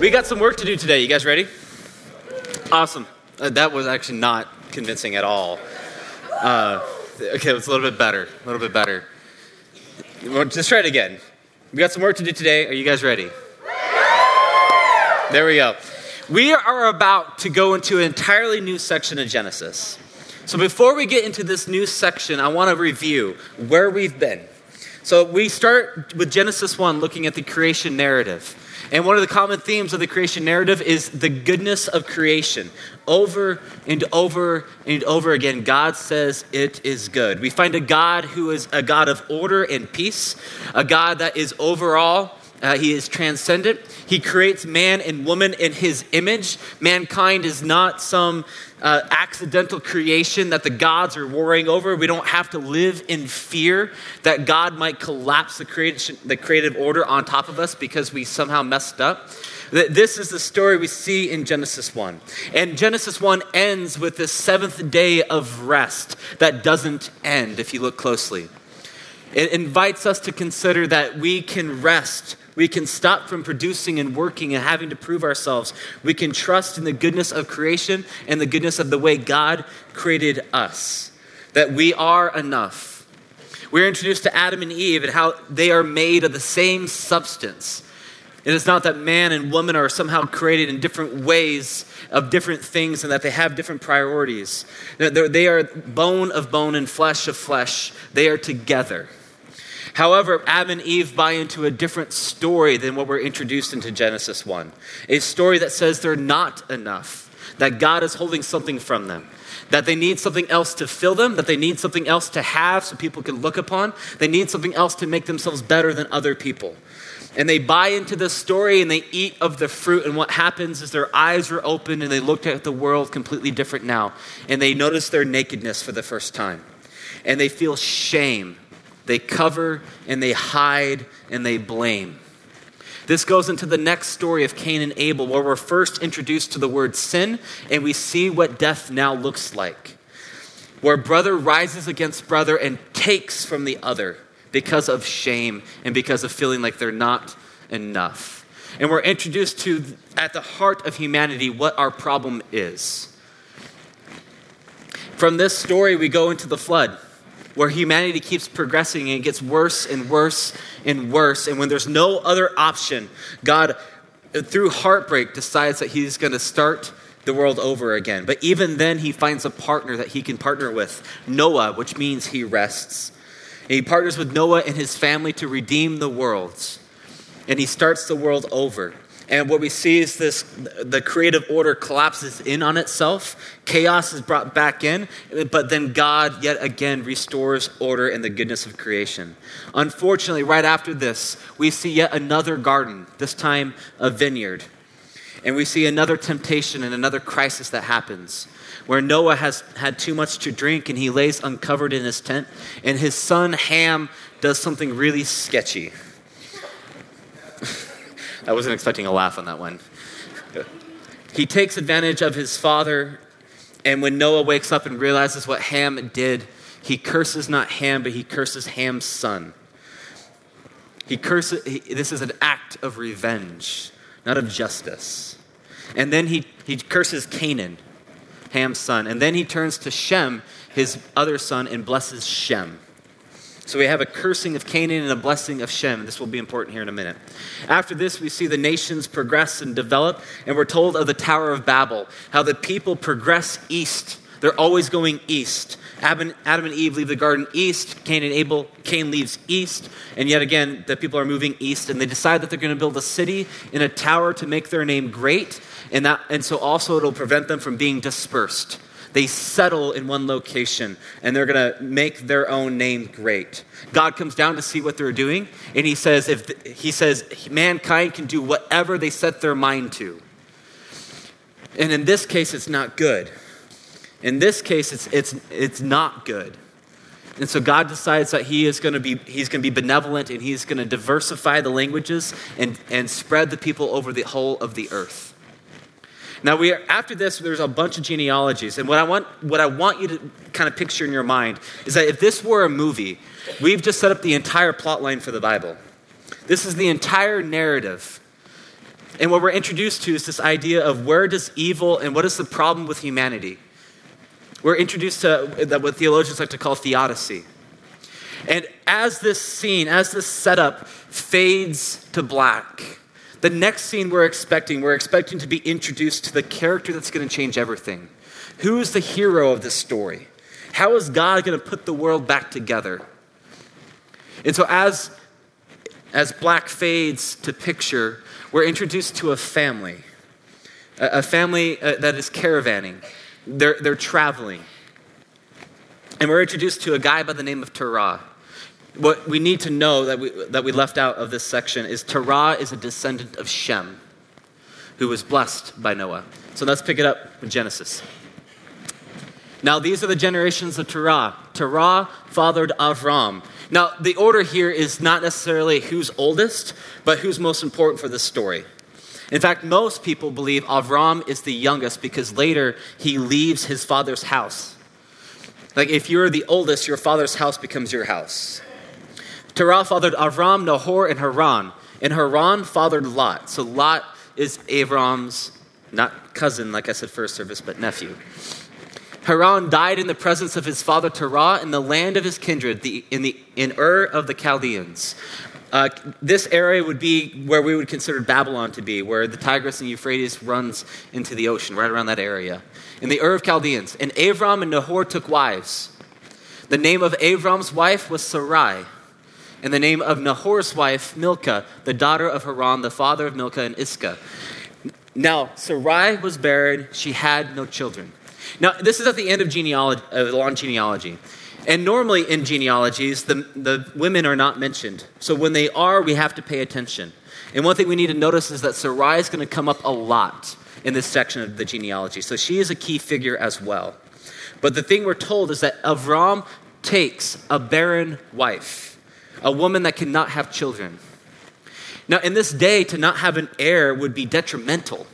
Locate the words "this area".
386.22-386.82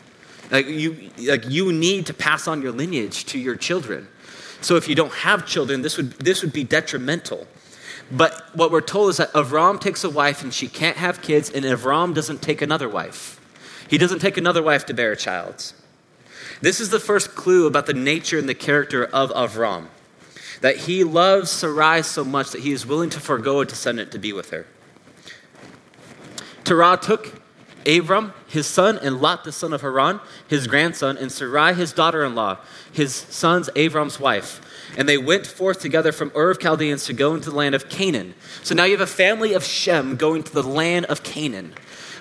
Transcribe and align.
Like 0.50 0.66
you, 0.66 1.10
like 1.18 1.48
you 1.48 1.72
need 1.72 2.06
to 2.06 2.14
pass 2.14 2.46
on 2.48 2.62
your 2.62 2.72
lineage 2.72 3.24
to 3.26 3.38
your 3.38 3.56
children. 3.56 4.08
So 4.60 4.76
if 4.76 4.88
you 4.88 4.94
don't 4.94 5.12
have 5.12 5.46
children, 5.46 5.82
this 5.82 5.96
would, 5.96 6.12
this 6.12 6.42
would 6.42 6.52
be 6.52 6.64
detrimental. 6.64 7.46
But 8.10 8.54
what 8.54 8.70
we're 8.70 8.80
told 8.80 9.10
is 9.10 9.16
that 9.16 9.32
Avram 9.32 9.80
takes 9.80 10.04
a 10.04 10.10
wife 10.10 10.42
and 10.42 10.54
she 10.54 10.68
can't 10.68 10.96
have 10.96 11.22
kids, 11.22 11.50
and 11.50 11.64
Avram 11.64 12.14
doesn't 12.14 12.40
take 12.40 12.62
another 12.62 12.88
wife. 12.88 13.40
He 13.88 13.98
doesn't 13.98 14.20
take 14.20 14.36
another 14.36 14.62
wife 14.62 14.86
to 14.86 14.94
bear 14.94 15.12
a 15.12 15.16
child. 15.16 15.72
This 16.60 16.80
is 16.80 16.90
the 16.90 17.00
first 17.00 17.34
clue 17.34 17.66
about 17.66 17.86
the 17.86 17.94
nature 17.94 18.38
and 18.38 18.48
the 18.48 18.54
character 18.54 19.04
of 19.04 19.30
Avram. 19.30 19.88
That 20.66 20.78
he 20.78 21.04
loves 21.04 21.48
Sarai 21.48 22.02
so 22.02 22.24
much 22.24 22.50
that 22.50 22.62
he 22.62 22.72
is 22.72 22.84
willing 22.84 23.08
to 23.10 23.20
forego 23.20 23.60
a 23.60 23.64
descendant 23.64 24.10
to 24.10 24.18
be 24.18 24.32
with 24.32 24.50
her. 24.50 24.66
Terah 26.64 26.98
took 27.00 27.40
Abram, 27.86 28.34
his 28.48 28.66
son, 28.66 28.98
and 29.00 29.20
Lot, 29.20 29.44
the 29.44 29.52
son 29.52 29.72
of 29.72 29.82
Haran, 29.82 30.18
his 30.48 30.66
grandson, 30.66 31.18
and 31.18 31.30
Sarai, 31.30 31.72
his 31.72 31.92
daughter 31.92 32.24
in 32.24 32.34
law, 32.34 32.58
his 32.92 33.14
son's 33.14 33.70
Abram's 33.76 34.18
wife. 34.18 34.60
And 34.98 35.08
they 35.08 35.18
went 35.18 35.46
forth 35.46 35.78
together 35.78 36.10
from 36.10 36.32
Ur 36.34 36.50
of 36.50 36.58
Chaldeans 36.58 37.04
to 37.04 37.12
go 37.12 37.36
into 37.36 37.50
the 37.50 37.56
land 37.56 37.76
of 37.76 37.88
Canaan. 37.88 38.34
So 38.64 38.74
now 38.74 38.86
you 38.86 38.98
have 38.98 39.00
a 39.00 39.06
family 39.06 39.52
of 39.52 39.62
Shem 39.62 40.16
going 40.16 40.42
to 40.42 40.52
the 40.52 40.64
land 40.64 41.06
of 41.06 41.22
Canaan. 41.22 41.74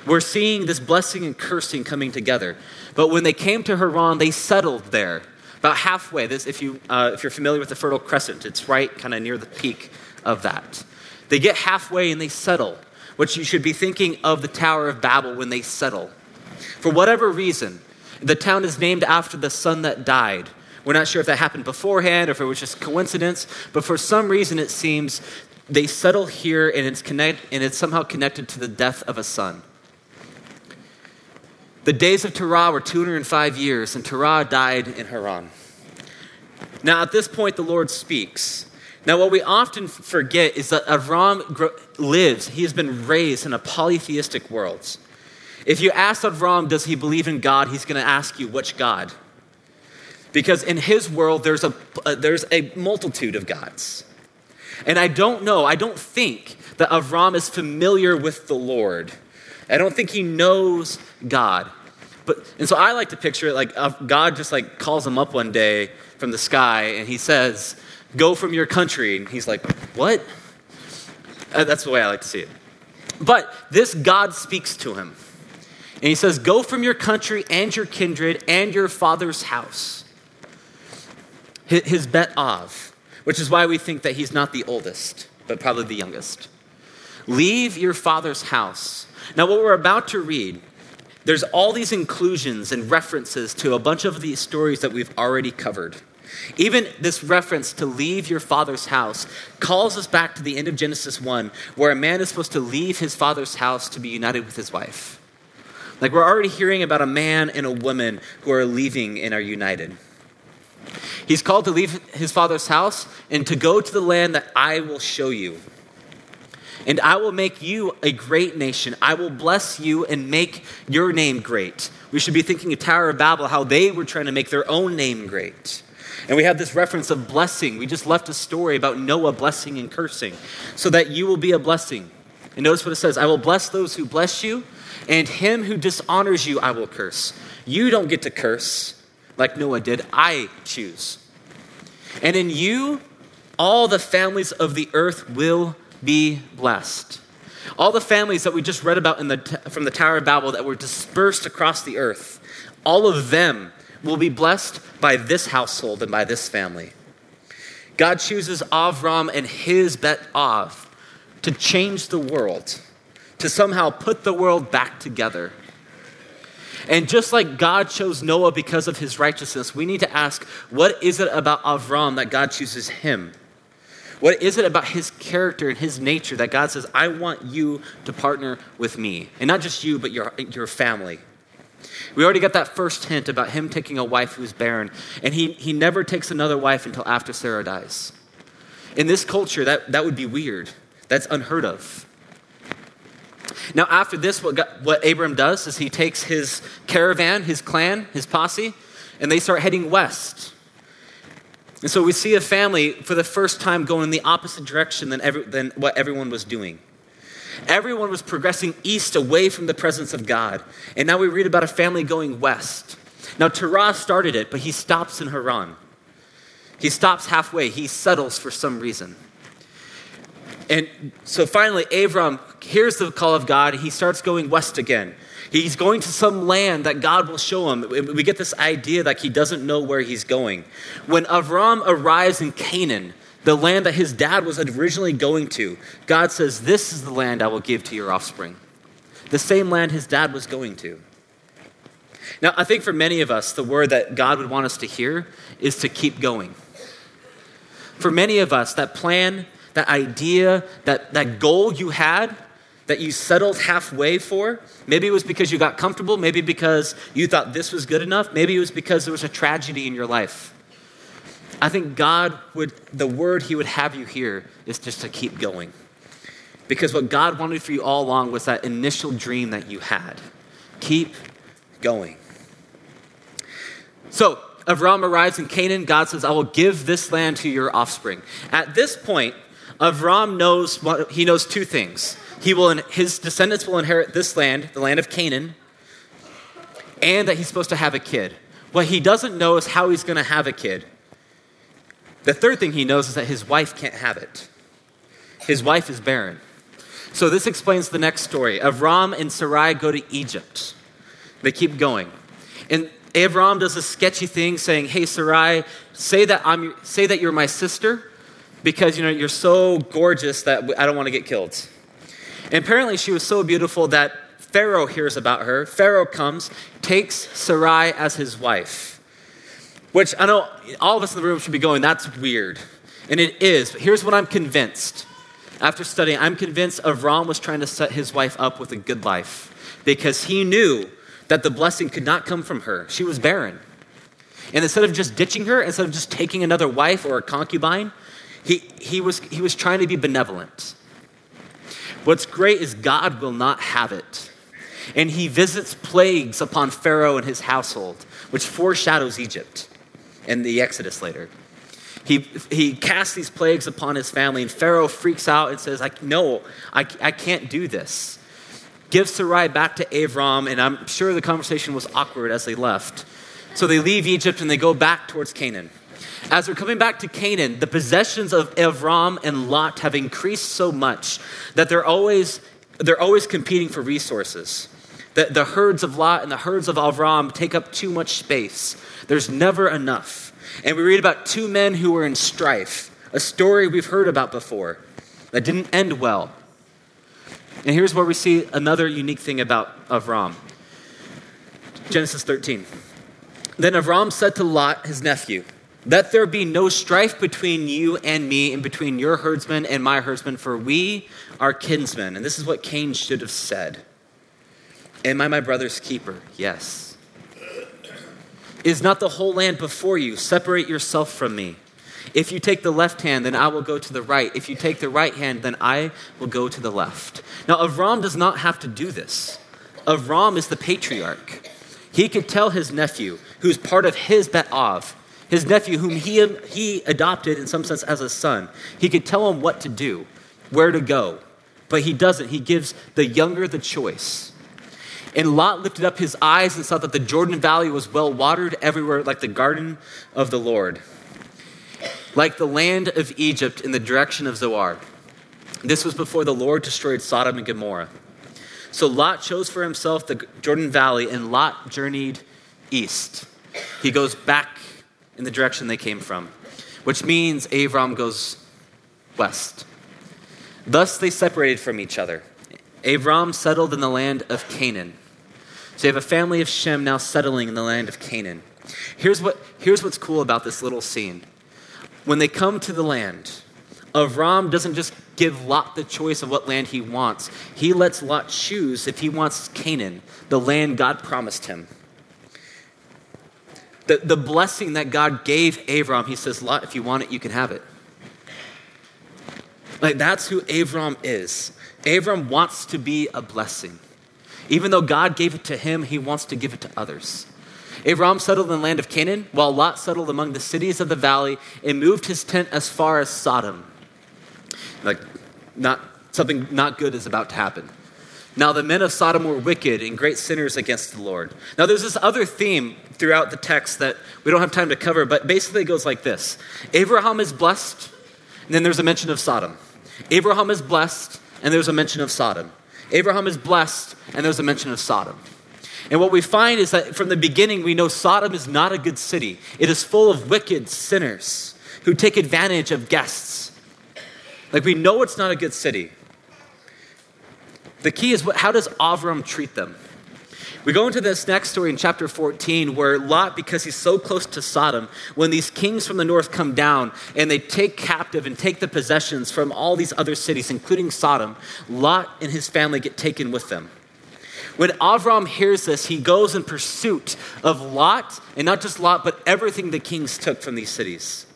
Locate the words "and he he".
185.22-185.74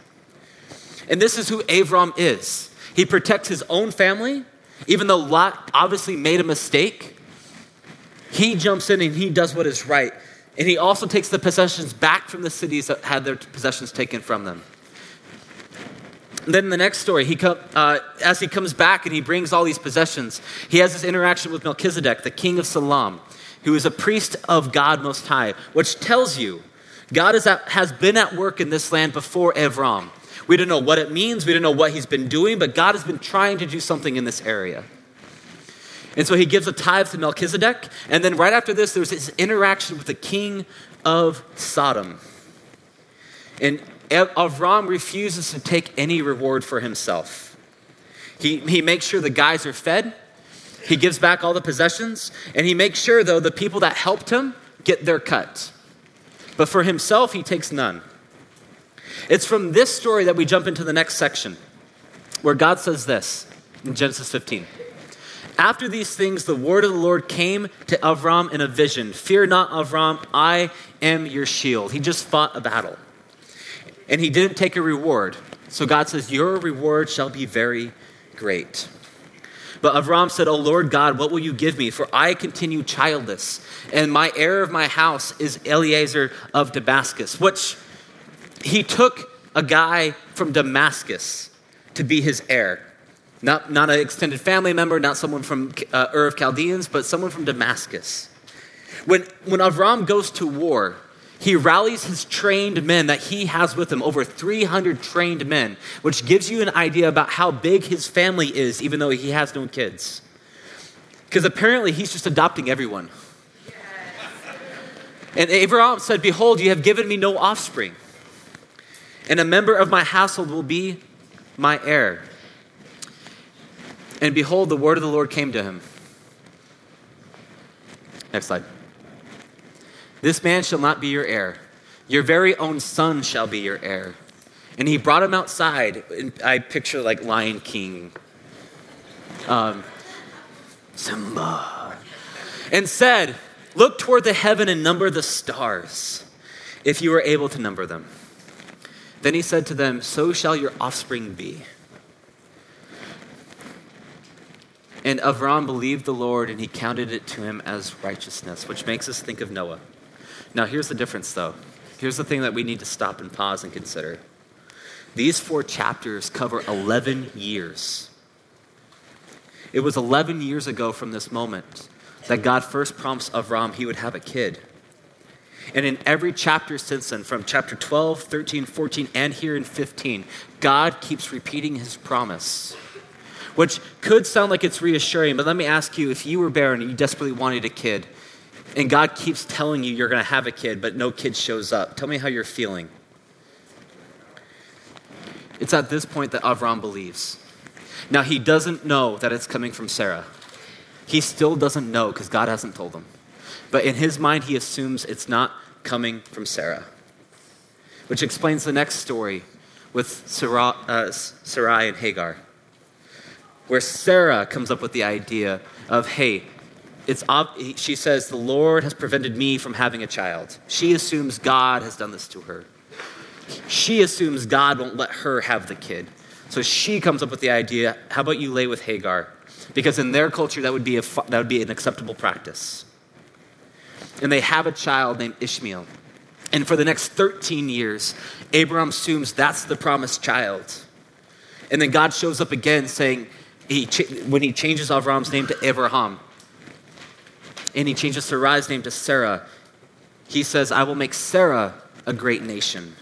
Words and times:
And 1.08 1.22
this 1.22 1.38
is 1.38 1.50
who 1.50 1.62
Avram 1.64 2.14
is. 2.18 2.74
He 2.96 3.06
protects 3.06 3.48
his 3.50 3.64
own 3.70 3.92
family, 3.92 4.44
even 4.88 5.08
though 5.08 5.18
Lot 5.18 5.70
obviously 5.74 6.16
made 6.16 6.40
a 6.40 6.44
mistake. 6.44 7.16
He 8.32 8.56
jumps 8.56 8.90
in 8.90 9.02
and 9.02 9.16
he 9.16 9.30
does 9.30 9.56
what 9.56 9.66
is 9.66 9.86
right. 9.88 10.14
And 10.58 10.68
he 10.68 10.78
also 10.78 11.08
takes 11.08 11.30
the 11.30 11.40
possessions 11.40 11.94
back 11.94 12.28
from 12.28 12.42
the 12.42 12.50
cities 12.50 12.88
that 12.88 13.04
had 13.04 13.26
their 13.26 13.36
possessions 13.36 13.92
taken 13.92 14.22
from 14.22 14.44
them. 14.44 14.62
Then 16.46 16.70
the 16.70 16.78
next 16.78 17.00
story, 17.00 17.26
he 17.26 17.36
come, 17.36 17.58
uh, 17.76 18.00
as 18.24 18.40
he 18.40 18.48
comes 18.48 18.74
back 18.74 19.06
and 19.06 19.14
he 19.14 19.22
brings 19.22 19.54
all 19.54 19.64
these 19.64 19.78
possessions, 19.78 20.42
he 20.68 20.80
has 20.80 20.94
this 20.94 21.04
interaction 21.04 21.52
with 21.52 21.64
Melchizedek, 21.64 22.24
the 22.24 22.32
king 22.32 22.60
of 22.60 22.66
Salem, 22.66 23.20
who 23.64 23.76
is 23.76 23.86
a 23.86 23.92
priest 23.92 24.36
of 24.48 24.72
God 24.72 25.02
Most 25.02 25.28
High, 25.28 25.54
which 25.74 26.00
tells 26.00 26.38
you 26.38 26.64
God 27.14 27.36
at, 27.36 27.70
has 27.70 27.92
been 27.92 28.18
at 28.18 28.36
work 28.36 28.60
in 28.60 28.70
this 28.70 28.92
land 28.92 29.14
before 29.14 29.54
Avram. 29.54 30.10
We 30.50 30.58
don't 30.58 30.68
know 30.68 30.80
what 30.80 30.98
it 30.98 31.12
means, 31.12 31.46
we 31.46 31.54
don't 31.54 31.62
know 31.62 31.70
what 31.70 31.92
he's 31.92 32.08
been 32.08 32.28
doing, 32.28 32.58
but 32.58 32.74
God 32.74 32.96
has 32.96 33.04
been 33.04 33.20
trying 33.20 33.60
to 33.60 33.68
do 33.68 33.80
something 33.80 34.16
in 34.16 34.24
this 34.24 34.42
area. 34.42 34.84
And 36.18 36.26
so 36.26 36.36
he 36.36 36.48
gives 36.48 36.68
a 36.68 36.72
tithe 36.72 37.08
to 37.10 37.20
Melchizedek. 37.20 37.88
And 38.10 38.24
then 38.24 38.36
right 38.36 38.52
after 38.52 38.74
this, 38.74 38.96
there's 38.96 39.12
this 39.12 39.30
interaction 39.38 39.96
with 39.96 40.08
the 40.08 40.16
king 40.16 40.66
of 41.06 41.44
Sodom. 41.54 42.20
And 43.62 43.80
Avram 44.10 44.88
refuses 44.88 45.52
to 45.52 45.60
take 45.60 45.94
any 45.96 46.24
reward 46.24 46.66
for 46.66 46.80
himself. 46.80 47.56
He, 48.40 48.58
he 48.58 48.82
makes 48.82 49.06
sure 49.06 49.22
the 49.22 49.30
guys 49.30 49.68
are 49.68 49.74
fed, 49.74 50.16
he 50.84 50.96
gives 50.96 51.20
back 51.20 51.44
all 51.44 51.54
the 51.54 51.62
possessions, 51.62 52.32
and 52.56 52.66
he 52.66 52.74
makes 52.74 53.00
sure, 53.00 53.24
though, 53.24 53.40
the 53.40 53.52
people 53.52 53.82
that 53.82 53.98
helped 53.98 54.32
him 54.32 54.56
get 54.84 55.06
their 55.06 55.20
cut. 55.20 55.72
But 56.58 56.70
for 56.70 56.82
himself, 56.82 57.34
he 57.34 57.44
takes 57.44 57.72
none. 57.72 58.02
It's 59.30 59.46
from 59.46 59.72
this 59.72 59.96
story 59.96 60.26
that 60.26 60.36
we 60.36 60.46
jump 60.46 60.68
into 60.68 60.84
the 60.84 60.94
next 60.94 61.16
section, 61.18 61.58
where 62.42 62.56
God 62.56 62.80
says 62.80 63.06
this 63.06 63.48
in 63.84 63.96
Genesis 63.96 64.32
15. 64.32 64.66
After 65.58 65.90
these 65.90 66.16
things, 66.16 66.46
the 66.46 66.56
word 66.56 66.86
of 66.86 66.94
the 66.94 66.98
Lord 66.98 67.28
came 67.28 67.68
to 67.88 67.98
Avram 67.98 68.52
in 68.54 68.62
a 68.62 68.68
vision 68.68 69.12
Fear 69.12 69.48
not, 69.48 69.72
Avram, 69.72 70.26
I 70.34 70.72
am 71.02 71.26
your 71.26 71.46
shield. 71.46 71.92
He 71.92 72.00
just 72.00 72.26
fought 72.26 72.56
a 72.56 72.62
battle. 72.62 72.98
And 74.08 74.22
he 74.22 74.30
didn't 74.30 74.56
take 74.56 74.76
a 74.76 74.82
reward. 74.82 75.36
So 75.68 75.86
God 75.86 76.08
says, 76.08 76.32
Your 76.32 76.58
reward 76.58 77.10
shall 77.10 77.30
be 77.30 77.46
very 77.46 77.92
great. 78.36 78.88
But 79.82 79.96
Avram 79.96 80.32
said, 80.32 80.48
O 80.48 80.56
Lord 80.56 80.92
God, 80.92 81.18
what 81.18 81.32
will 81.32 81.40
you 81.40 81.54
give 81.54 81.78
me? 81.78 81.90
For 81.90 82.08
I 82.12 82.34
continue 82.34 82.84
childless, 82.84 83.66
and 83.94 84.12
my 84.12 84.32
heir 84.36 84.62
of 84.62 84.72
my 84.72 84.88
house 84.88 85.40
is 85.40 85.60
Eliezer 85.66 86.32
of 86.54 86.72
Damascus, 86.72 87.40
which 87.40 87.78
he 88.64 88.84
took 88.84 89.32
a 89.56 89.64
guy 89.64 90.12
from 90.34 90.52
Damascus 90.52 91.50
to 91.96 92.04
be 92.04 92.22
his 92.22 92.44
heir. 92.50 92.86
Not, 93.42 93.72
not 93.72 93.90
an 93.90 94.00
extended 94.00 94.42
family 94.42 94.74
member, 94.74 95.00
not 95.00 95.18
someone 95.18 95.44
from 95.44 95.72
uh, 95.94 96.08
Ur 96.14 96.28
of 96.28 96.36
Chaldeans, 96.36 96.88
but 96.88 97.06
someone 97.06 97.32
from 97.32 97.46
Damascus. 97.46 98.30
When, 99.06 99.22
when 99.46 99.62
Avram 99.62 100.06
goes 100.06 100.30
to 100.32 100.46
war, 100.46 100.98
he 101.40 101.56
rallies 101.56 102.04
his 102.04 102.26
trained 102.26 102.84
men 102.84 103.08
that 103.08 103.20
he 103.20 103.46
has 103.46 103.78
with 103.78 103.92
him, 103.92 104.04
over 104.04 104.26
300 104.26 105.02
trained 105.02 105.46
men, 105.46 105.78
which 106.02 106.26
gives 106.26 106.52
you 106.52 106.62
an 106.62 106.70
idea 106.70 107.08
about 107.08 107.30
how 107.30 107.50
big 107.50 107.86
his 107.86 108.08
family 108.08 108.56
is, 108.56 108.82
even 108.82 109.00
though 109.00 109.10
he 109.10 109.30
has 109.32 109.56
no 109.56 109.66
kids. 109.68 110.22
Because 111.26 111.46
apparently 111.46 111.94
he's 111.94 112.12
just 112.12 112.28
adopting 112.28 112.70
everyone. 112.70 113.10
And 115.38 115.50
Abraham 115.50 116.00
said, 116.00 116.22
Behold, 116.22 116.60
you 116.60 116.70
have 116.70 116.84
given 116.84 117.08
me 117.08 117.16
no 117.16 117.38
offspring, 117.38 117.94
and 119.30 119.40
a 119.40 119.46
member 119.46 119.76
of 119.76 119.90
my 119.90 120.04
household 120.04 120.50
will 120.50 120.64
be 120.64 120.98
my 121.56 121.80
heir. 121.86 122.24
And 124.22 124.34
behold, 124.34 124.70
the 124.70 124.76
word 124.76 124.98
of 124.98 125.04
the 125.04 125.10
Lord 125.10 125.30
came 125.30 125.52
to 125.54 125.64
him. 125.64 125.82
Next 128.34 128.48
slide. 128.48 128.64
This 130.22 130.44
man 130.44 130.64
shall 130.64 130.80
not 130.80 131.00
be 131.00 131.08
your 131.08 131.26
heir. 131.26 131.58
Your 132.08 132.24
very 132.24 132.56
own 132.58 132.80
son 132.80 133.22
shall 133.22 133.48
be 133.48 133.60
your 133.60 133.80
heir. 133.82 134.16
And 134.78 134.88
he 134.88 134.98
brought 134.98 135.24
him 135.24 135.34
outside. 135.34 136.04
And 136.12 136.34
I 136.44 136.60
picture 136.60 137.02
like 137.02 137.24
Lion 137.24 137.60
King. 137.60 138.12
Um, 139.48 139.84
Simba. 140.96 141.98
And 142.72 142.90
said, 142.90 143.36
Look 143.76 144.00
toward 144.00 144.24
the 144.24 144.34
heaven 144.34 144.68
and 144.68 144.84
number 144.84 145.10
the 145.10 145.22
stars, 145.22 146.26
if 146.84 147.02
you 147.02 147.14
are 147.14 147.22
able 147.22 147.48
to 147.50 147.60
number 147.60 147.86
them. 147.86 148.06
Then 149.22 149.34
he 149.34 149.42
said 149.42 149.66
to 149.68 149.74
them, 149.74 150.02
So 150.02 150.34
shall 150.34 150.56
your 150.56 150.74
offspring 150.80 151.34
be. 151.34 151.64
And 155.04 155.20
Avram 155.20 155.66
believed 155.66 156.06
the 156.06 156.14
Lord, 156.14 156.50
and 156.50 156.60
he 156.60 156.68
counted 156.68 157.12
it 157.12 157.26
to 157.28 157.42
him 157.42 157.62
as 157.66 157.96
righteousness, 158.04 158.68
which 158.68 158.86
makes 158.86 159.08
us 159.08 159.22
think 159.22 159.42
of 159.42 159.50
Noah. 159.50 159.80
Now, 160.54 160.66
here's 160.66 160.88
the 160.90 160.96
difference, 160.96 161.34
though. 161.34 161.56
Here's 161.98 162.18
the 162.18 162.24
thing 162.24 162.42
that 162.42 162.54
we 162.54 162.64
need 162.64 162.80
to 162.80 162.86
stop 162.86 163.22
and 163.22 163.32
pause 163.32 163.64
and 163.64 163.72
consider. 163.72 164.20
These 165.16 165.40
four 165.40 165.64
chapters 165.64 166.30
cover 166.30 166.62
11 166.68 167.32
years. 167.36 168.10
It 169.74 169.82
was 169.82 169.98
11 169.98 170.42
years 170.42 170.68
ago 170.68 170.92
from 170.92 171.12
this 171.12 171.32
moment 171.32 171.88
that 172.28 172.42
God 172.42 172.64
first 172.64 172.98
promised 172.98 173.32
Avram 173.34 173.74
he 173.74 173.86
would 173.86 173.98
have 173.98 174.16
a 174.16 174.20
kid. 174.20 174.60
And 175.76 175.86
in 175.86 175.98
every 176.06 176.34
chapter 176.34 176.78
since 176.78 177.10
then, 177.10 177.24
from 177.24 177.44
chapter 177.44 177.76
12, 177.76 178.22
13, 178.22 178.66
14, 178.66 179.08
and 179.14 179.34
here 179.34 179.56
in 179.56 179.64
15, 179.64 180.26
God 180.60 181.00
keeps 181.02 181.32
repeating 181.32 181.76
his 181.76 181.96
promise, 181.96 182.74
which 183.56 183.80
could 184.02 184.26
sound 184.26 184.50
like 184.50 184.64
it's 184.64 184.82
reassuring, 184.82 185.38
but 185.38 185.46
let 185.46 185.56
me 185.56 185.66
ask 185.66 185.98
you 185.98 186.10
if 186.10 186.26
you 186.26 186.40
were 186.40 186.50
barren 186.50 186.82
and 186.82 186.90
you 186.90 186.96
desperately 186.96 187.32
wanted 187.32 187.66
a 187.66 187.70
kid, 187.70 188.08
and 188.76 188.90
God 188.90 189.16
keeps 189.16 189.46
telling 189.46 189.84
you 189.84 189.94
you're 189.94 190.10
going 190.10 190.24
to 190.24 190.30
have 190.30 190.48
a 190.48 190.52
kid, 190.52 190.82
but 190.82 190.96
no 190.96 191.12
kid 191.12 191.36
shows 191.36 191.72
up, 191.72 191.96
tell 191.96 192.08
me 192.08 192.18
how 192.18 192.28
you're 192.28 192.44
feeling. 192.44 192.90
It's 195.60 195.74
at 195.74 195.90
this 195.90 196.06
point 196.06 196.32
that 196.32 196.42
Avram 196.44 196.82
believes. 196.82 197.38
Now, 198.10 198.24
he 198.24 198.40
doesn't 198.40 198.86
know 198.86 199.18
that 199.18 199.34
it's 199.34 199.46
coming 199.46 199.72
from 199.72 199.90
Sarah. 199.90 200.26
He 201.06 201.22
still 201.22 201.56
doesn't 201.56 201.92
know 201.92 202.12
because 202.12 202.30
God 202.30 202.48
hasn't 202.48 202.76
told 202.76 202.94
him. 202.94 203.06
But 203.72 203.86
in 203.86 203.96
his 203.96 204.18
mind, 204.18 204.46
he 204.46 204.56
assumes 204.56 205.06
it's 205.06 205.30
not 205.30 205.52
coming 205.84 206.22
from 206.22 206.46
Sarah. 206.46 206.86
Which 208.08 208.24
explains 208.24 208.64
the 208.64 208.74
next 208.74 208.96
story 208.96 209.44
with 209.94 210.28
Sarah, 210.28 210.76
uh, 210.88 211.12
Sarai 211.12 211.88
and 211.88 211.98
Hagar, 211.98 212.38
where 213.68 213.82
Sarah 213.82 214.46
comes 214.46 214.72
up 214.72 214.82
with 214.82 214.94
the 214.94 215.04
idea 215.04 215.62
of, 215.90 216.08
hey, 216.08 216.44
it's 217.08 217.24
ob- 217.28 217.58
she 217.76 217.96
says, 217.96 218.30
the 218.30 218.38
Lord 218.38 218.84
has 218.84 218.94
prevented 218.94 219.36
me 219.36 219.58
from 219.58 219.74
having 219.74 220.04
a 220.04 220.08
child. 220.08 220.58
She 220.68 220.94
assumes 220.94 221.40
God 221.40 221.82
has 221.82 221.96
done 221.96 222.12
this 222.12 222.28
to 222.30 222.42
her. 222.42 222.66
She 223.68 224.02
assumes 224.02 224.46
God 224.46 224.80
won't 224.80 224.96
let 224.96 225.10
her 225.10 225.42
have 225.42 225.68
the 225.68 225.76
kid. 225.76 226.08
So 226.50 226.62
she 226.62 227.00
comes 227.00 227.22
up 227.24 227.32
with 227.32 227.42
the 227.42 227.50
idea 227.50 227.98
how 228.10 228.22
about 228.22 228.40
you 228.40 228.52
lay 228.52 228.68
with 228.68 228.82
Hagar? 228.82 229.28
Because 229.74 230.00
in 230.00 230.12
their 230.12 230.32
culture, 230.32 230.62
that 230.62 230.74
would 230.74 230.84
be, 230.84 230.98
a, 230.98 231.02
that 231.02 231.38
would 231.38 231.48
be 231.48 231.62
an 231.62 231.70
acceptable 231.70 232.16
practice 232.16 232.86
and 234.22 234.32
they 234.32 234.42
have 234.42 234.68
a 234.68 234.72
child 234.72 235.20
named 235.20 235.36
Ishmael. 235.40 235.86
And 236.52 236.68
for 236.68 236.76
the 236.76 236.86
next 236.86 237.10
13 237.10 237.70
years, 237.70 238.16
Abraham 238.54 238.90
assumes 238.90 239.34
that's 239.34 239.66
the 239.66 239.76
promised 239.76 240.24
child. 240.24 240.84
And 241.72 241.82
then 241.82 241.92
God 241.92 242.14
shows 242.14 242.42
up 242.42 242.52
again 242.52 242.88
saying, 242.88 243.28
he, 243.68 243.86
when 244.28 244.42
he 244.42 244.52
changes 244.52 244.90
Avram's 244.90 245.32
name 245.32 245.46
to 245.48 245.58
Abraham, 245.62 246.20
and 247.76 247.88
he 247.88 247.94
changes 247.94 248.26
Sarai's 248.26 248.68
name 248.68 248.82
to 248.82 248.92
Sarah, 248.92 249.46
he 250.28 250.42
says, 250.42 250.72
I 250.72 250.84
will 250.84 250.96
make 250.96 251.14
Sarah 251.14 251.76
a 252.06 252.14
great 252.14 252.42
nation. 252.42 252.96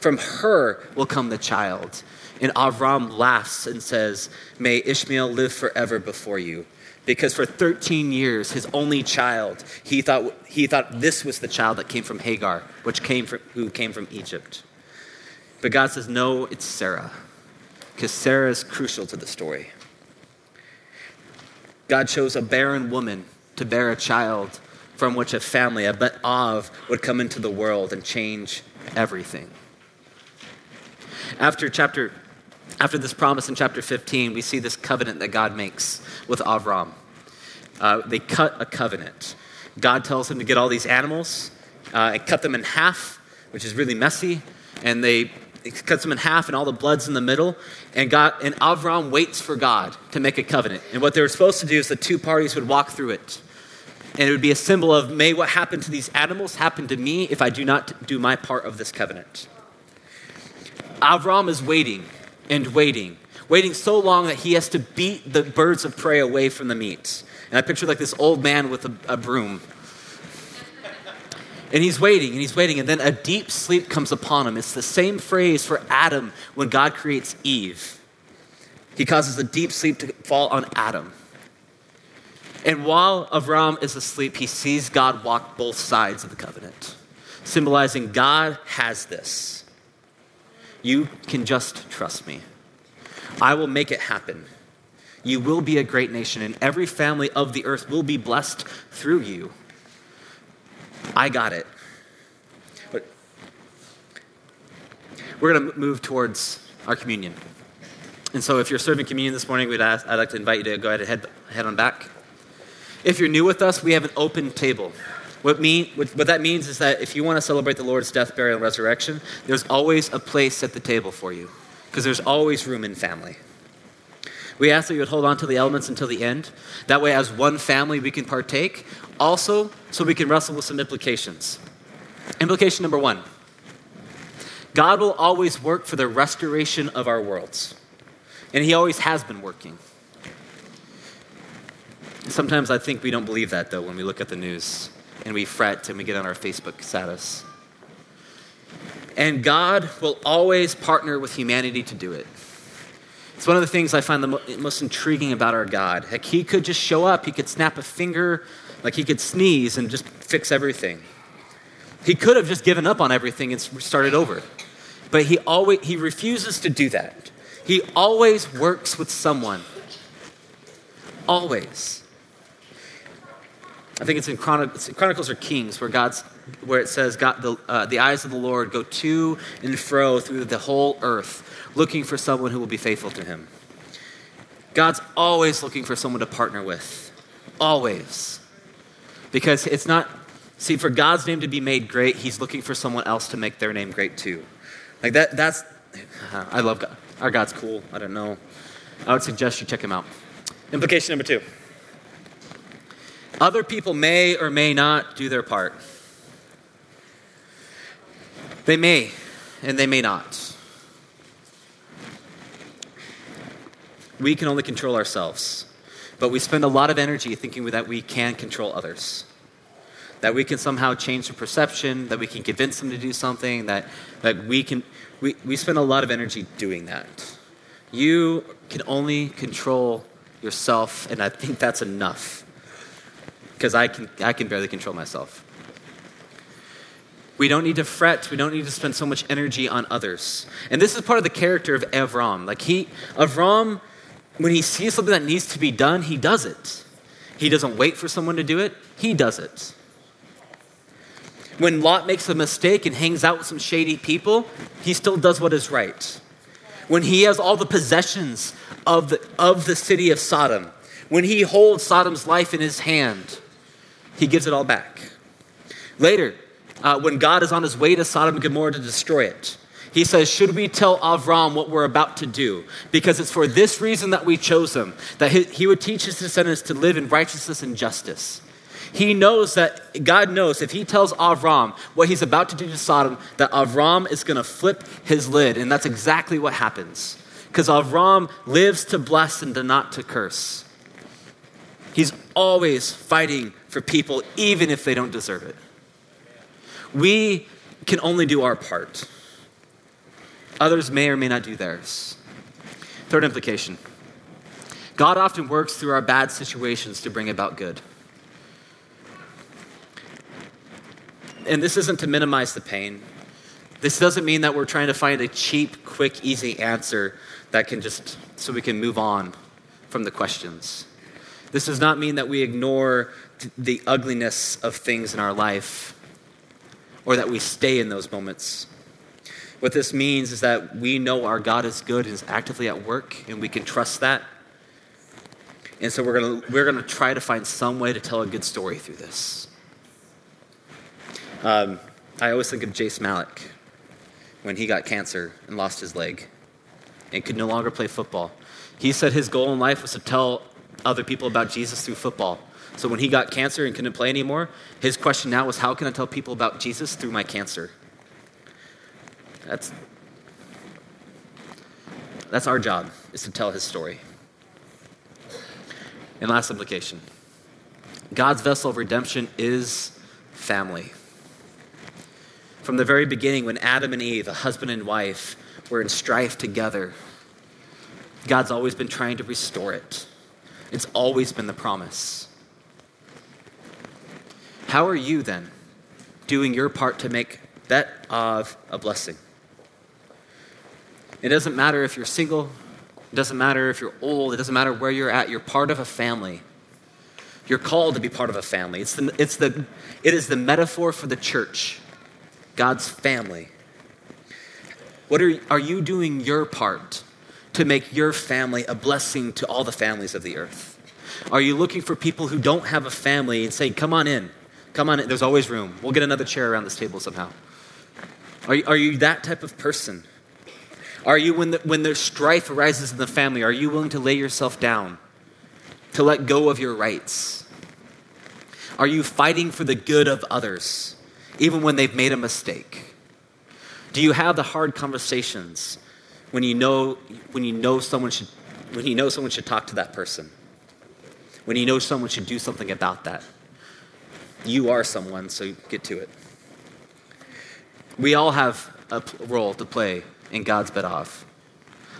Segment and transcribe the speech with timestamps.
[0.00, 2.04] From her will come the child.
[2.40, 4.30] And Avram laughs and says,
[4.60, 6.66] May Ishmael live forever before you
[7.08, 11.78] because for 13 years, his only child, he thought, he thought this was the child
[11.78, 14.62] that came from Hagar, which came from, who came from Egypt.
[15.62, 17.10] But God says, no, it's Sarah,
[17.96, 19.68] because Sarah is crucial to the story.
[21.88, 23.24] God chose a barren woman
[23.56, 24.60] to bear a child
[24.94, 28.62] from which a family, a Bet Av, would come into the world and change
[28.94, 29.48] everything.
[31.40, 32.12] After chapter
[32.80, 36.90] after this promise in chapter 15, we see this covenant that God makes with Avram.
[37.80, 39.34] Uh, they cut a covenant.
[39.80, 41.50] God tells him to get all these animals
[41.92, 44.42] uh, and cut them in half, which is really messy.
[44.82, 45.30] And they
[45.86, 47.56] cuts them in half, and all the blood's in the middle.
[47.94, 50.82] And God and Avram waits for God to make a covenant.
[50.92, 53.40] And what they were supposed to do is the two parties would walk through it.
[54.12, 56.96] And it would be a symbol of, may what happened to these animals happen to
[56.96, 59.48] me if I do not do my part of this covenant.
[61.00, 62.04] Avram is waiting
[62.50, 63.16] and waiting,
[63.48, 66.74] waiting so long that he has to beat the birds of prey away from the
[66.74, 67.22] meat.
[67.50, 69.60] And I picture like this old man with a, a broom.
[71.72, 74.56] And he's waiting and he's waiting, and then a deep sleep comes upon him.
[74.56, 78.00] It's the same phrase for Adam when God creates Eve.
[78.96, 81.12] He causes a deep sleep to fall on Adam.
[82.64, 86.96] And while Avram is asleep, he sees God walk both sides of the covenant,
[87.44, 89.64] symbolizing God has this.
[90.82, 92.40] You can just trust me.
[93.40, 94.46] I will make it happen.
[95.24, 98.66] You will be a great nation, and every family of the earth will be blessed
[98.90, 99.52] through you.
[101.14, 101.66] I got it.
[102.90, 103.06] But
[105.40, 107.34] we're going to move towards our communion.
[108.32, 110.64] And so, if you're serving communion this morning, we'd ask, I'd like to invite you
[110.64, 112.08] to go ahead and head, head on back.
[113.04, 114.92] If you're new with us, we have an open table.
[115.42, 118.10] What, mean, what, what that means is that if you want to celebrate the Lord's
[118.10, 121.48] death, burial, and resurrection, there's always a place at the table for you
[121.86, 123.36] because there's always room in family.
[124.58, 126.50] We ask that you would hold on to the elements until the end.
[126.88, 128.84] That way, as one family, we can partake.
[129.20, 131.60] Also, so we can wrestle with some implications.
[132.40, 133.22] Implication number one
[134.74, 137.76] God will always work for the restoration of our worlds,
[138.52, 139.78] and He always has been working.
[142.28, 144.90] Sometimes I think we don't believe that, though, when we look at the news
[145.24, 147.44] and we fret and we get on our Facebook status.
[149.16, 152.26] And God will always partner with humanity to do it.
[153.36, 156.10] It's one of the things I find the most intriguing about our God.
[156.10, 158.44] Like, He could just show up, He could snap a finger,
[158.82, 161.02] like He could sneeze and just fix everything.
[162.04, 164.42] He could have just given up on everything and started over.
[165.10, 167.30] But He always He refuses to do that.
[167.64, 169.62] He always works with someone.
[171.28, 172.02] Always.
[174.00, 176.22] I think it's in Chronicles, Chronicles or Kings where God's
[176.64, 180.20] where it says God, the, uh, the eyes of the Lord go to and fro
[180.20, 183.48] through the whole earth, looking for someone who will be faithful to Him.
[184.74, 187.10] God's always looking for someone to partner with,
[187.60, 188.40] always,
[189.32, 190.08] because it's not.
[190.58, 193.58] See, for God's name to be made great, He's looking for someone else to make
[193.58, 194.44] their name great too.
[195.02, 195.62] Like that, that's,
[196.32, 196.96] I love God.
[197.20, 197.82] Our God's cool.
[197.92, 198.36] I don't know.
[199.06, 200.04] I would suggest you check him out.
[200.72, 201.40] Implication number two
[203.40, 205.74] other people may or may not do their part.
[208.64, 209.12] They may,
[209.62, 210.56] and they may not.
[214.20, 215.66] We can only control ourselves,
[216.18, 219.24] but we spend a lot of energy thinking that we can control others.
[220.20, 223.66] That we can somehow change their perception, that we can convince them to do something,
[223.66, 223.86] that,
[224.22, 224.82] that we can,
[225.20, 227.06] we, we spend a lot of energy doing that.
[227.92, 230.04] You can only control
[230.42, 232.44] yourself, and I think that's enough
[233.58, 235.44] because I can, I can barely control myself.
[237.38, 238.30] We don't need to fret.
[238.30, 240.46] We don't need to spend so much energy on others.
[240.70, 242.46] And this is part of the character of Avram.
[242.46, 243.80] Like he, Avram,
[244.38, 246.84] when he sees something that needs to be done, he does it.
[247.36, 248.74] He doesn't wait for someone to do it.
[248.96, 249.74] He does it.
[251.58, 254.46] When Lot makes a mistake and hangs out with some shady people,
[254.82, 256.20] he still does what is right.
[256.86, 258.54] When he has all the possessions
[258.86, 260.70] of the, of the city of Sodom,
[261.08, 263.40] when he holds Sodom's life in his hand,
[264.18, 265.00] he gives it all back.
[265.98, 266.34] Later,
[266.82, 269.56] uh, when God is on his way to Sodom and Gomorrah to destroy it,
[269.92, 272.64] he says, Should we tell Avram what we're about to do?
[272.90, 276.18] Because it's for this reason that we chose him, that he, he would teach his
[276.18, 278.42] descendants to live in righteousness and justice.
[278.92, 282.78] He knows that, God knows, if he tells Avram what he's about to do to
[282.78, 285.58] Sodom, that Avram is going to flip his lid.
[285.58, 287.18] And that's exactly what happens.
[287.48, 290.64] Because Avram lives to bless and not to curse.
[291.98, 295.56] He's always fighting for people, even if they don't deserve it.
[296.94, 297.48] We
[297.86, 299.02] can only do our part.
[300.60, 302.16] Others may or may not do theirs.
[303.08, 303.78] Third implication
[304.94, 307.80] God often works through our bad situations to bring about good.
[311.48, 313.02] And this isn't to minimize the pain.
[313.80, 317.18] This doesn't mean that we're trying to find a cheap, quick, easy answer
[317.50, 319.34] that can just, so we can move on
[319.88, 320.84] from the questions.
[321.50, 323.10] This does not mean that we ignore
[323.56, 325.98] the ugliness of things in our life
[327.04, 328.66] or that we stay in those moments.
[329.60, 332.84] What this means is that we know our God is good and is actively at
[332.84, 334.22] work, and we can trust that.
[335.80, 338.44] And so we're going we're gonna try to find some way to tell a good
[338.44, 339.48] story through this.
[341.42, 341.80] Um,
[342.20, 343.50] I always think of Jace Malik
[344.42, 346.26] when he got cancer and lost his leg
[347.12, 348.32] and could no longer play football.
[348.78, 350.42] He said his goal in life was to tell
[350.84, 352.38] other people about Jesus through football.
[352.76, 355.86] So when he got cancer and couldn't play anymore, his question now was how can
[355.86, 357.70] I tell people about Jesus through my cancer?
[359.46, 359.72] That's
[362.30, 363.98] that's our job, is to tell his story.
[366.20, 367.00] And last implication.
[368.12, 369.98] God's vessel of redemption is
[370.32, 370.92] family.
[372.62, 375.36] From the very beginning, when Adam and Eve, a husband and wife,
[375.70, 376.92] were in strife together,
[378.26, 380.06] God's always been trying to restore it.
[380.70, 382.28] It's always been the promise.
[384.68, 385.50] How are you then
[386.26, 389.16] doing your part to make that of a blessing?
[391.22, 392.50] It doesn't matter if you're single,
[393.12, 395.78] it doesn't matter if you're old, it doesn't matter where you're at, you're part of
[395.78, 396.42] a family.
[397.46, 398.82] You're called to be part of a family.
[398.82, 399.64] It's the, it's the,
[400.02, 401.80] it is the metaphor for the church,
[402.56, 403.48] God's family.
[405.08, 407.02] What are, are you doing your part
[407.58, 410.78] to make your family a blessing to all the families of the earth?
[411.32, 414.30] Are you looking for people who don't have a family and saying, come on in,
[414.74, 415.74] come on in, there's always room.
[415.82, 417.30] We'll get another chair around this table somehow.
[418.46, 420.04] Are you, are you that type of person?
[421.04, 423.98] Are you, when, the, when there's strife arises in the family, are you willing to
[423.98, 424.98] lay yourself down,
[425.94, 427.44] to let go of your rights?
[428.78, 430.94] Are you fighting for the good of others,
[431.40, 432.94] even when they've made a mistake?
[433.92, 435.78] Do you have the hard conversations
[436.30, 436.94] when you know
[437.32, 438.28] when you know someone should
[438.72, 440.30] when you know someone should talk to that person.
[441.44, 443.22] When you know someone should do something about that.
[444.44, 446.08] You are someone so get to it.
[447.98, 451.24] We all have a role to play in god's Bet Av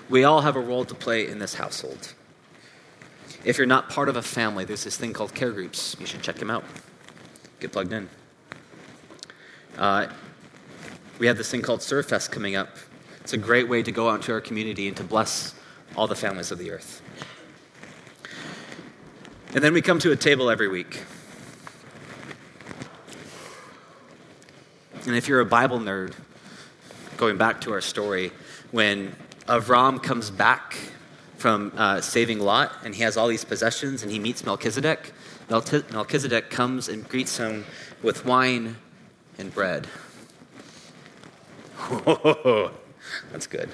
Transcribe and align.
we 0.09 0.25
all 0.25 0.41
have 0.41 0.57
a 0.57 0.61
role 0.61 0.85
to 0.87 0.95
play 0.95 1.27
in 1.27 1.39
this 1.39 1.55
household. 1.55 2.15
If 3.45 3.59
you're 3.59 3.67
not 3.67 3.91
part 3.91 4.09
of 4.09 4.17
a 4.17 4.23
family 4.23 4.65
there's 4.65 4.85
this 4.85 4.97
thing 4.97 5.13
called 5.13 5.35
care 5.35 5.53
groups. 5.53 5.97
You 6.01 6.07
should 6.07 6.23
check 6.23 6.37
them 6.37 6.51
out. 6.51 6.65
Get 7.61 7.73
plugged 7.73 7.93
in. 7.93 8.09
Uh, 9.77 10.09
we 11.19 11.27
have 11.27 11.37
this 11.37 11.51
thing 11.51 11.63
called 11.63 11.81
Surfest 11.81 12.31
coming 12.31 12.57
up 12.57 12.71
it's 13.29 13.35
a 13.35 13.37
great 13.37 13.69
way 13.69 13.83
to 13.83 13.93
go 13.93 14.09
out 14.09 14.15
into 14.15 14.33
our 14.33 14.41
community 14.41 14.89
and 14.89 14.97
to 14.97 15.05
bless 15.05 15.55
all 15.95 16.07
the 16.07 16.17
families 16.17 16.51
of 16.51 16.57
the 16.57 16.71
earth. 16.71 17.03
And 19.53 19.63
then 19.63 19.75
we 19.75 19.83
come 19.83 19.99
to 19.99 20.13
a 20.13 20.17
table 20.17 20.49
every 20.49 20.67
week. 20.67 21.03
And 25.05 25.15
if 25.15 25.29
you're 25.29 25.41
a 25.41 25.45
Bible 25.45 25.79
nerd, 25.79 26.15
going 27.19 27.37
back 27.37 27.61
to 27.61 27.73
our 27.73 27.83
story, 27.83 28.33
when 28.71 29.15
Avram 29.47 30.03
comes 30.03 30.31
back 30.31 30.79
from 31.37 31.75
uh, 31.77 32.01
saving 32.01 32.41
Lot 32.41 32.73
and 32.83 32.95
he 32.95 33.03
has 33.03 33.19
all 33.19 33.29
these 33.29 33.45
possessions 33.45 34.03
and 34.03 34.11
he 34.11 34.19
meets 34.19 34.47
Melchizedek, 34.47 35.13
Melchizedek 35.51 36.49
comes 36.49 36.89
and 36.89 37.07
greets 37.07 37.37
him 37.37 37.67
with 38.03 38.25
wine 38.25 38.77
and 39.37 39.53
bread. 39.53 39.87
That's 43.33 43.47
good. 43.47 43.71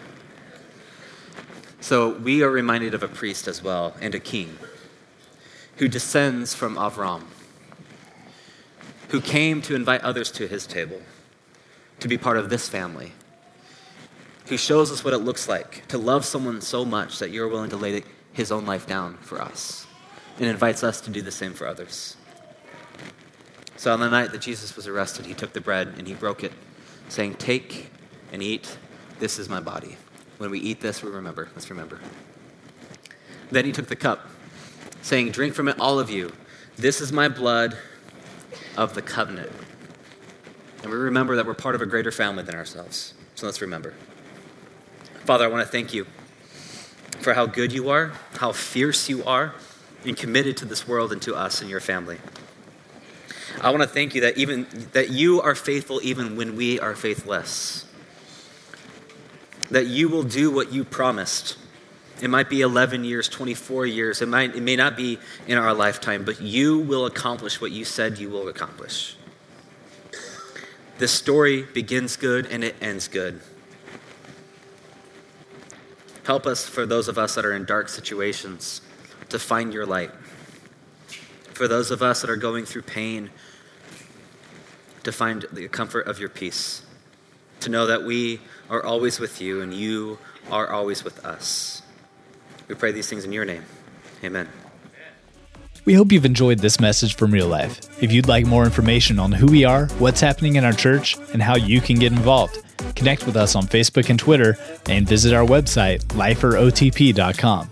So 1.81 2.15
we 2.15 2.43
are 2.43 2.51
reminded 2.51 2.95
of 2.95 3.03
a 3.03 3.09
priest 3.09 3.47
as 3.47 3.63
well 3.63 3.95
and 4.01 4.15
a 4.15 4.19
king 4.21 4.59
who 5.77 5.89
descends 5.89 6.55
from 6.55 6.77
Avram, 6.77 7.25
who 9.09 9.21
came 9.21 9.61
to 9.63 9.75
invite 9.75 10.01
others 10.03 10.31
to 10.33 10.47
his 10.47 10.67
table, 10.67 11.01
to 12.01 12.09
be 12.09 12.17
part 12.17 12.37
of 12.37 12.49
this 12.49 12.69
family, 12.69 13.13
who 14.47 14.57
shows 14.57 14.93
us 14.93 15.05
what 15.05 15.15
it 15.15 15.19
looks 15.19 15.49
like 15.49 15.87
to 15.89 15.99
love 15.99 16.25
someone 16.25 16.61
so 16.61 16.85
much 16.85 17.19
that 17.19 17.31
you're 17.31 17.49
willing 17.49 17.71
to 17.71 17.77
lay 17.77 18.03
his 18.33 18.53
own 18.53 18.65
life 18.67 18.87
down 18.87 19.17
for 19.19 19.41
us, 19.41 19.87
and 20.39 20.47
invites 20.47 20.83
us 20.83 21.01
to 21.01 21.11
do 21.11 21.23
the 21.23 21.33
same 21.33 21.53
for 21.53 21.67
others. 21.67 22.17
So 23.77 23.93
on 23.93 24.01
the 24.01 24.09
night 24.09 24.33
that 24.33 24.41
Jesus 24.41 24.77
was 24.77 24.87
arrested, 24.87 25.27
he 25.27 25.35
took 25.35 25.53
the 25.53 25.61
bread 25.61 25.95
and 25.99 26.07
he 26.07 26.15
broke 26.15 26.45
it, 26.45 26.53
saying, 27.09 27.35
Take 27.35 27.91
and 28.33 28.43
eat. 28.43 28.79
This 29.19 29.39
is 29.39 29.49
my 29.49 29.61
body. 29.61 29.97
When 30.39 30.51
we 30.51 30.59
eat 30.59 30.81
this, 30.81 31.03
we 31.03 31.11
remember. 31.11 31.49
Let's 31.55 31.71
remember. 31.71 32.01
Then 33.51 33.65
he 33.65 33.73
took 33.73 33.87
the 33.87 33.97
cup, 33.97 34.27
saying, 35.03 35.31
Drink 35.31 35.55
from 35.55 35.69
it, 35.69 35.79
all 35.79 35.99
of 35.99 36.11
you. 36.11 36.33
This 36.77 37.01
is 37.01 37.13
my 37.13 37.29
blood 37.29 37.79
of 38.77 38.95
the 38.95 39.03
covenant. 39.03 39.51
And 40.83 40.91
we 40.91 40.99
remember 40.99 41.37
that 41.37 41.47
we're 41.47 41.55
part 41.55 41.75
of 41.75 41.83
a 41.83 41.87
greater 41.87 42.11
family 42.11 42.43
than 42.43 42.55
ourselves. 42.55 43.15
So 43.37 43.47
let's 43.47 43.61
remember. 43.61 43.95
Father, 45.25 45.45
I 45.45 45.49
want 45.49 45.65
to 45.65 45.71
thank 45.71 45.95
you 45.95 46.07
for 47.21 47.33
how 47.33 47.47
good 47.47 47.73
you 47.73 47.89
are, 47.89 48.13
how 48.37 48.53
fierce 48.53 49.09
you 49.09 49.25
are, 49.25 49.55
and 50.05 50.17
committed 50.17 50.57
to 50.59 50.65
this 50.67 50.87
world 50.87 51.13
and 51.13 51.23
to 51.23 51.35
us 51.35 51.61
and 51.61 51.71
your 51.71 51.81
family. 51.81 52.19
I 53.61 53.71
want 53.71 53.83
to 53.83 53.89
thank 53.89 54.15
you 54.15 54.21
that 54.23 54.37
even 54.37 54.67
that 54.93 55.11
you 55.11 55.41
are 55.41 55.55
faithful 55.55 56.01
even 56.03 56.37
when 56.37 56.57
we 56.57 56.79
are 56.81 56.95
faithless. 56.95 57.87
That 59.75 59.89
you 59.89 60.09
will 60.09 60.23
do 60.23 60.53
what 60.53 60.73
you 60.73 60.85
promised. 60.85 61.57
It 62.23 62.31
might 62.31 62.49
be 62.49 62.61
11 62.61 63.03
years, 63.03 63.29
24 63.29 63.87
years. 63.87 64.23
It 64.23 64.29
might 64.29 64.55
it 64.55 64.63
may 64.63 64.77
not 64.77 64.97
be 64.97 65.19
in 65.49 65.59
our 65.59 65.75
lifetime, 65.75 66.25
but 66.25 66.41
you 66.41 66.79
will 66.79 67.07
accomplish 67.07 67.61
what 67.61 67.73
you 67.73 67.85
said 67.85 68.19
you 68.19 68.31
will 68.31 68.47
accomplish. 68.47 69.17
This 70.99 71.11
story 71.11 71.63
begins 71.63 72.15
good 72.15 72.47
and 72.47 72.63
it 72.63 72.77
ends 72.81 73.09
good. 73.09 73.41
Help 76.23 76.47
us 76.47 76.65
for 76.69 76.87
those 76.87 77.09
of 77.09 77.19
us 77.19 77.35
that 77.35 77.45
are 77.45 77.53
in 77.53 77.65
dark 77.65 77.89
situations 77.89 78.81
to 79.31 79.41
find 79.41 79.75
your 79.75 79.87
light. 79.87 80.13
For 81.53 81.67
those 81.67 81.91
of 81.91 82.01
us 82.01 82.21
that 82.21 82.31
are 82.31 82.37
going 82.37 82.65
through 82.65 82.83
pain, 82.83 83.31
to 85.03 85.11
find 85.11 85.47
the 85.53 85.67
comfort 85.67 86.07
of 86.07 86.21
your 86.21 86.29
peace. 86.29 86.83
To 87.61 87.71
know 87.71 87.87
that 87.87 88.05
we 88.05 88.41
are 88.71 88.85
always 88.85 89.19
with 89.21 89.41
you 89.41 89.61
and 89.61 89.73
you 89.73 90.19
are 90.51 90.71
always 90.71 91.05
with 91.05 91.25
us. 91.25 91.83
We 92.69 92.75
pray 92.75 92.93
these 92.93 93.09
things 93.09 93.25
in 93.25 93.33
your 93.33 93.45
name. 93.45 93.65
Amen. 94.23 94.49
We 95.85 95.93
hope 95.93 96.13
you've 96.13 96.25
enjoyed 96.25 96.61
this 96.61 96.81
message 96.81 97.15
from 97.17 97.31
real 97.31 97.49
life. 97.49 98.03
If 98.03 98.11
you'd 98.11 98.27
like 98.27 98.47
more 98.47 98.65
information 98.65 99.19
on 99.19 99.33
who 99.33 99.47
we 99.47 99.65
are, 99.65 99.87
what's 99.99 100.21
happening 100.21 100.57
in 100.57 100.65
our 100.65 100.73
church, 100.73 101.19
and 101.35 101.43
how 101.43 101.57
you 101.57 101.83
can 101.83 101.97
get 101.99 102.11
involved, 102.11 102.59
connect 102.97 103.27
with 103.27 103.37
us 103.37 103.55
on 103.55 103.65
Facebook 103.65 104.09
and 104.09 104.19
Twitter 104.19 104.57
and 104.89 105.07
visit 105.07 105.35
our 105.35 105.45
website, 105.45 106.03
liferotp.com. 106.15 107.71